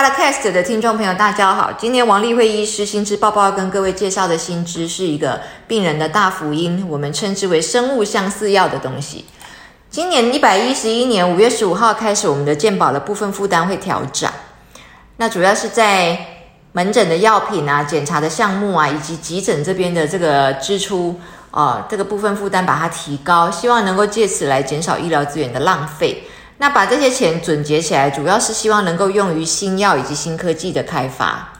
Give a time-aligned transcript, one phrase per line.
[0.00, 1.72] Podcast 的听众朋友，大家好。
[1.72, 9.24] 今年王丽慧医师新知报报跟各位介绍的新知是一个病人的大福音，我们称之为生物相似药的东西。
[9.90, 14.30] 今年一百一十一年五月十五号开始，我们的健保的部分负担会调整。
[15.16, 16.16] 那主要是在
[16.70, 21.18] 门诊的药品啊、检查的项目啊，以及急诊这边的这个支出
[21.50, 26.22] 啊，这个部分负担把它提高，希望能够借此来减少医疗资源的浪费。
[26.58, 31.52] 那把这些钱总结起来，主要是希望能够用于新药以及新科技的开发。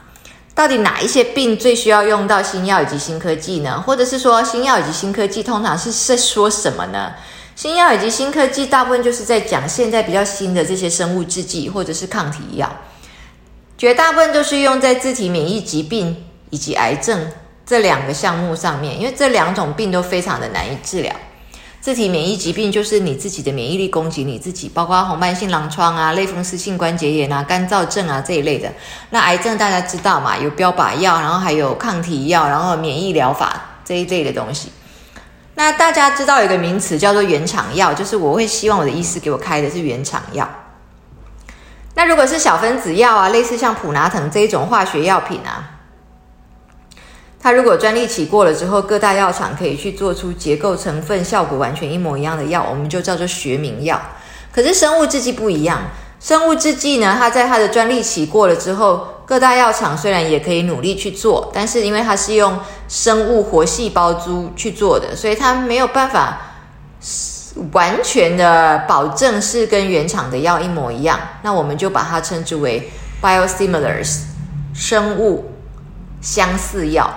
[0.53, 3.81] 到底哪一些病最需要用到新药以及新科技呢？
[3.87, 7.13] 或者是说，新药以及新科技通常是在说什么呢？
[7.55, 12.69] 新药以及新科技大部分就是在讲现在比较新的这些生物制剂或者是抗体药，
[13.77, 17.31] 绝大部分都是用在自体免疫疾病以及癌症
[17.65, 21.15] 这两个项目上面，因为这两种病都非常的难以治疗。
[21.89, 28.71] 自体免疫疾病就是你自己的免疫力攻击你自己，包括红斑性狼疮啊、类风湿性关节炎啊、干燥症啊这一类的。
[29.09, 34.71] 那癌症大家知道嘛，有标靶药，然后还有抗体药，然后免疫疗法这一类的东西。
[35.55, 40.47] 那大家知道有一个名词叫做原厂药，就是我会希望我的医师给我开的是原厂药。
[41.95, 45.78] 那如果是小分子药啊，类似像普拿疼这一种化学药品啊。
[47.41, 53.99] 它如果专利期过了之后，各大药厂可以去做出结构成分效果完全一模一样的药，我们就叫做学名药。
[54.51, 55.83] 可是生物制剂不一样，
[56.19, 66.41] 生物制剂呢，它在它的专利期过了之后，各大药厂虽然也可以努力去做，但是因为它是用生物活细胞株去做的，所以它没有办法
[67.71, 71.17] 完全的保证是跟原厂的药一模一样。
[71.41, 72.91] 那我们就把它称之为
[73.21, 74.23] biosimilars，
[74.73, 75.53] 生物
[76.19, 77.09] 相似药。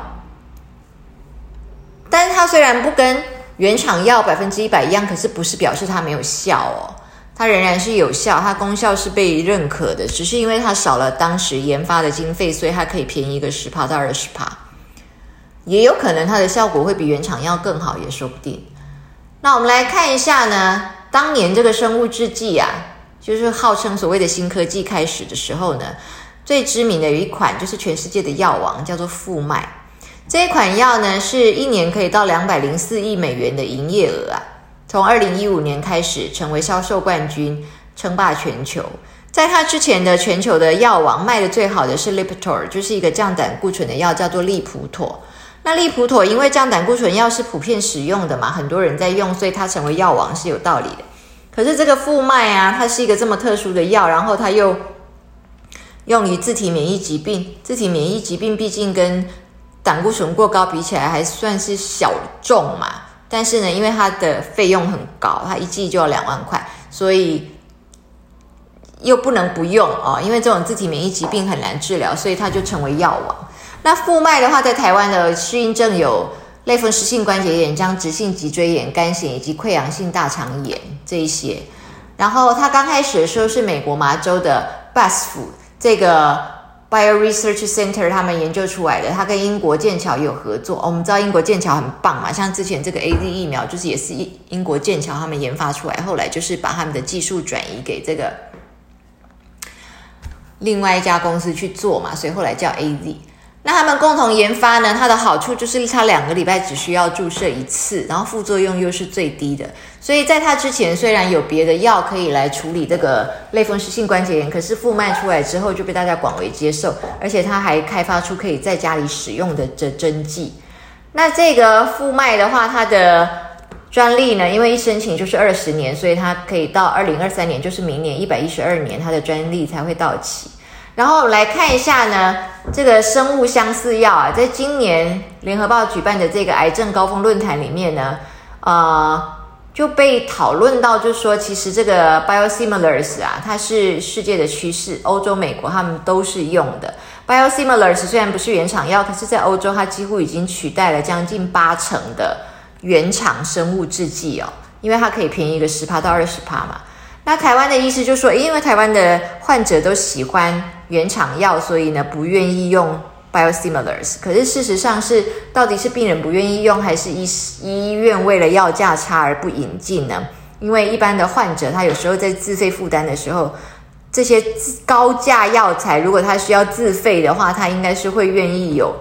[2.12, 3.22] 但是它虽然不跟
[3.56, 6.92] 原厂药百分之一百一样，可是不是表示它没有效哦，
[7.34, 14.46] 它仍然是有效，它功效是被认可的，只是因为它少了当时研发的经费，所以它可以便宜个十帕到二十帕，
[15.64, 18.62] 也有可能它的效果会比原厂药更好，也说不定。
[19.40, 22.68] 那我们来看一下呢，当年这个生物制剂啊，
[23.22, 25.86] 就是号称所谓的新科技开始的时候呢，
[26.44, 29.81] 最知名的有一款就是全世界的药王，叫做富麦。
[30.32, 34.40] 这一款药呢，是一年可以到两百零四亿美元的营业额啊！
[34.88, 37.62] 从二零一五年开始成为销售冠军，
[37.94, 38.82] 称霸全球。
[39.30, 45.22] 在它之前的全球的药王卖的最好的是 Lipitor，就是一个降胆固醇的药，叫做利普妥。
[45.64, 51.04] 那利普妥因为降胆固醇药是普遍使用的嘛，很多人在用，所以它成为药王是有道理的。
[51.54, 54.74] 可是这个复麦啊，它是一个这么特殊的药，然后它又
[56.06, 57.56] 用于自体免疫疾病。
[57.62, 59.28] 自体免疫疾病毕竟跟
[59.82, 62.88] 胆固醇过高比起来还算是小众嘛，
[63.28, 67.50] 但是呢，因为它的费用很高，它一剂就要两万块，所以
[69.00, 70.20] 又不能不用哦。
[70.22, 73.36] 因为这种自体免疫疾病很难治疗，所以它就成为药王。
[73.82, 76.30] 那副脉的话，在台湾的适应症有
[76.66, 81.60] 类风湿性关节炎、僵直性脊椎炎、肝炎以及溃疡性大肠炎这一些。
[82.16, 85.38] 然后它刚开始的时候是美国麻州的 BASF
[85.80, 86.51] 这个。
[86.92, 90.78] Bio Research Center 他们研究出来的，他跟英国剑桥有合作。
[90.84, 98.30] 我们知道英国剑桥很棒嘛，像之前这个 A Z 疫苗就是也是英英国剑桥他们研发出来，后来就是把他们的技术转移给这个
[100.58, 103.16] 另外一家公司去做嘛，所以后来叫 A Z。
[103.64, 104.96] 那他们共同研发呢？
[104.98, 109.64] 它的好处就是它两个礼拜只需要注射一次，然后副作用又是最低的。
[110.00, 120.54] 所以在它之前，虽然有别的药可以来处理这个类风湿性关节炎，可是复脉出来之后就被大家广为接受，而且它还开发出可以在家里使用的这针剂。
[121.12, 123.28] 那这个复脉的话，它的
[123.92, 130.50] 专利呢，因为一申请就是二十年，所以它可以到二零二三年，就是明年一百一十二年，它的专利才会到期。
[130.94, 132.36] 然后我们来看一下呢，
[132.70, 138.18] 这个生物相似药啊，在今年联合报举办的这个癌症高峰论坛里面呢，
[138.60, 139.22] 呃，
[139.72, 146.92] 就被讨论到，就是说，其实这个 biosimilars 啊，它是世界的趋势，欧洲、美国他们都是用的
[147.26, 147.96] biosimilars。
[147.96, 152.36] 虽然不是原厂药，可是在欧洲它几乎已经取代了将近八成的
[152.82, 154.52] 原厂生物制剂哦，
[154.82, 156.82] 因为它可以便宜个十帕到二十帕嘛。
[157.24, 163.00] 那台湾的意思就说，因为台湾的患者都喜欢原厂药，所以呢不愿意用
[163.32, 164.16] biosimilars。
[164.20, 167.24] 可是事实上是，到底是病人不愿意用，还是医
[167.62, 170.26] 医院为了药价差而不引进呢？
[170.58, 173.54] 因为一般的患者他有时候在自费负担的时候，
[174.10, 174.42] 这些
[174.84, 178.94] 高价药材如果他需要自费的话，他应该是会愿意有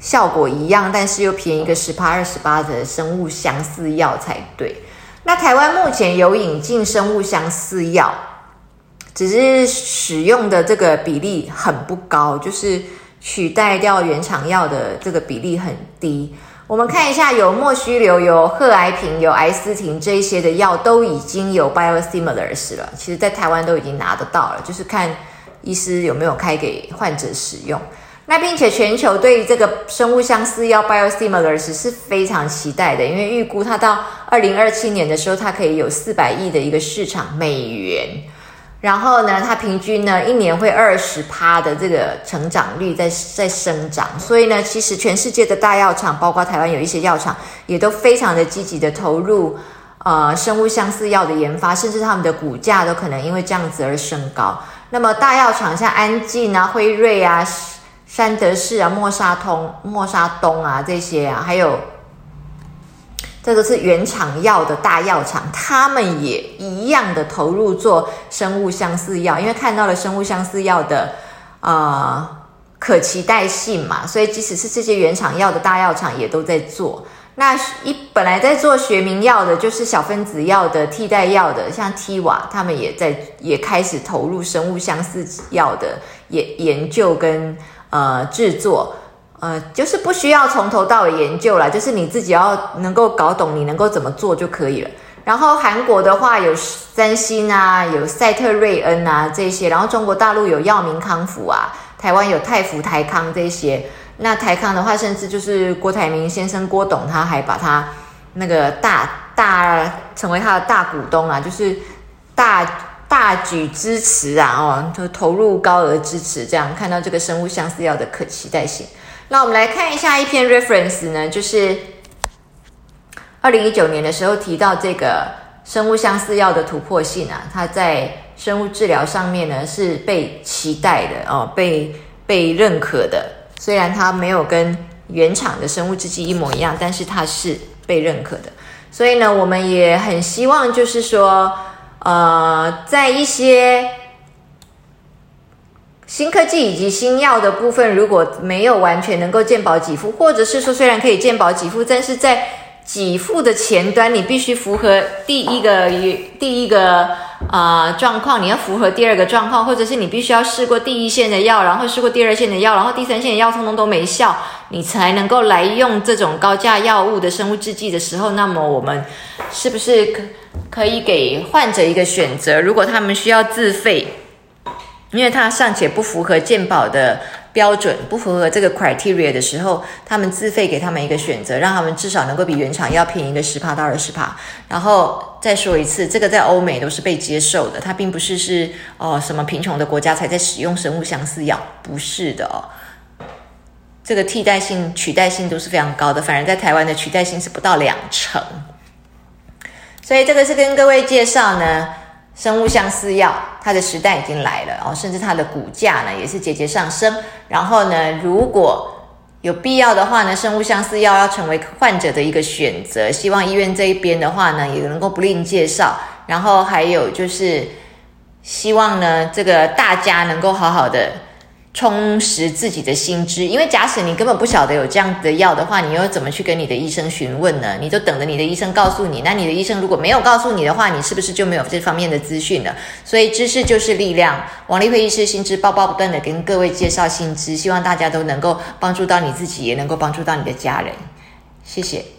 [0.00, 4.74] 效果一样，但是又便宜个十八二十八的生物相似药才对。
[5.26, 8.14] 那台湾目前有引进生物相似药，
[9.12, 12.80] 只是使用的这个比例很不高，就是
[13.20, 16.32] 取代掉原厂药的这个比例很低。
[16.68, 25.10] 我们看一下，有莫须流、有赫癌平、有癌斯廷这一些的药都已经有 biosimilars 了，其实在台湾都已经拿得到了，就是看
[25.62, 27.80] 医师有没有开给患者使用。
[28.26, 38.08] 那并且全球对于这个生物相似药 biosimilars 是非常期待的，因为预估它到二零二七年的时候，它可以有四百亿的一个市场美元。
[38.80, 47.34] 然后呢，它平均呢一年会二十趴的这个成长率在在生长，所以呢，其实全世界的大药厂，包括台湾有一些药厂，
[47.66, 49.56] 也都非常的积极的投入
[50.04, 54.60] 呃生物相似药的研发，甚至他们的股价都可能因为这样子而升高。
[54.90, 57.44] 那么大药厂像安进啊、辉瑞啊、
[58.06, 61.78] 山德士啊、默沙通、默沙东啊这些啊，还有。
[63.42, 71.12] 这个是原厂药的大药厂，他们也一样的投入做生物相似药，因为看到了生物相似药的
[71.60, 72.28] 呃
[72.80, 77.06] 可期待性嘛，所以即使是这些原厂药的大药厂也都在做。
[77.36, 77.54] 那
[77.84, 86.00] 一本来在做学名药的，就是小分子药的替代药的，像 T 瓦，他们也在也开始投入生物相似药的
[86.30, 87.56] 研研究跟
[87.90, 88.94] 呃制作。
[89.38, 94.90] 呃，就是不需要从头到尾研究了，就是你自己要能够搞懂，你能够怎么做就可以了。
[95.24, 103.84] 然后韩国的话有三星啊，有赛特瑞恩啊这些，然后中国大陆有药明康复啊，台湾有泰福台康这些。
[104.16, 107.84] 那台康的话，甚至就是郭台铭先生郭董，他还把他
[108.32, 111.76] 那个大大成为他的大股东啊，就是
[112.34, 112.66] 大
[113.08, 118.86] 大举支持啊，哦，投投入高额支持，这样看到这个生物相似药的可期待性。
[119.28, 121.76] 那我们来看一下一篇 reference 呢，就是
[123.40, 125.26] 二零一九年的时候提到这个
[125.64, 131.94] 生物相似药的突破性啊，它在生物治疗上面呢是被期待的哦，被
[132.26, 133.24] 被认可的。
[133.58, 134.76] 虽然它没有跟
[135.08, 137.56] 原厂的生物制剂一模一样，但是它是
[137.86, 138.52] 被认可的。
[138.90, 141.52] 所以呢，我们也很希望就是说，
[142.06, 143.90] 呃，在一些
[146.06, 152.46] 新科技以及新药的部分，如果没有完全能够健保给付，或者是说虽然可以健保给付，但是在
[152.86, 155.90] 给付的前端，你必须符合第一个
[156.38, 157.08] 第一个
[157.48, 164.36] 啊状况，你要符合第二个状况，或者是你必须要试过第一线的药，然后试过第二线的药，然后第三线的药通通都没效，
[164.70, 169.04] 你才能够来用这种高价药物的生物制剂的时候，那么我们
[169.52, 170.22] 是不是可
[170.70, 172.60] 可以给患者一个选择？
[172.60, 174.06] 如果他们需要自费？
[175.12, 177.20] 因为它尚且不符合健保的
[177.56, 184.36] 标准，不符合这个 criteria 的时候，他们自费给他们一个选择，让他们至少能够比原厂要便宜个十帕到二十帕。
[184.68, 192.68] 然后再说一次，这个在欧美都是被接受的，它并不是是哦什么贫穷的国家才在使用生物相似药，不是的哦。
[194.04, 198.42] 这个替代性、取代性都是非常高的，反而在台湾的取代性是不到两成。
[200.02, 201.88] 所以这个是跟各位介绍呢。
[202.36, 207.16] 生物相似药，它的时代已经来了哦，甚至它的股价呢也是节节上升。
[207.48, 208.92] 然后呢，如果
[209.40, 215.96] 有必要的话呢，生物相似药要成为患者的一个选择，希望医院这一边的话呢，也能够不吝介绍。
[216.26, 217.66] 然后还有就是，
[218.42, 221.10] 希望呢，这个大家能够好好的。
[221.76, 227.76] 充实自己的心智，因为假使你根本不晓得有这样的药的话，你又怎么去跟你的医生询问呢？
[227.78, 229.20] 你就等着你的医生告诉你。
[229.22, 232.74] 那你的医生如果没有告诉你的话，你是不是就没有这方面的资讯了？
[233.04, 234.42] 所以知识就是力量。
[234.68, 240.90] 王立辉医师心知报报不断的跟各位介绍心知，希望大家都能够帮助到你自己，也能够帮助到你的家人。
[241.62, 242.15] 谢谢。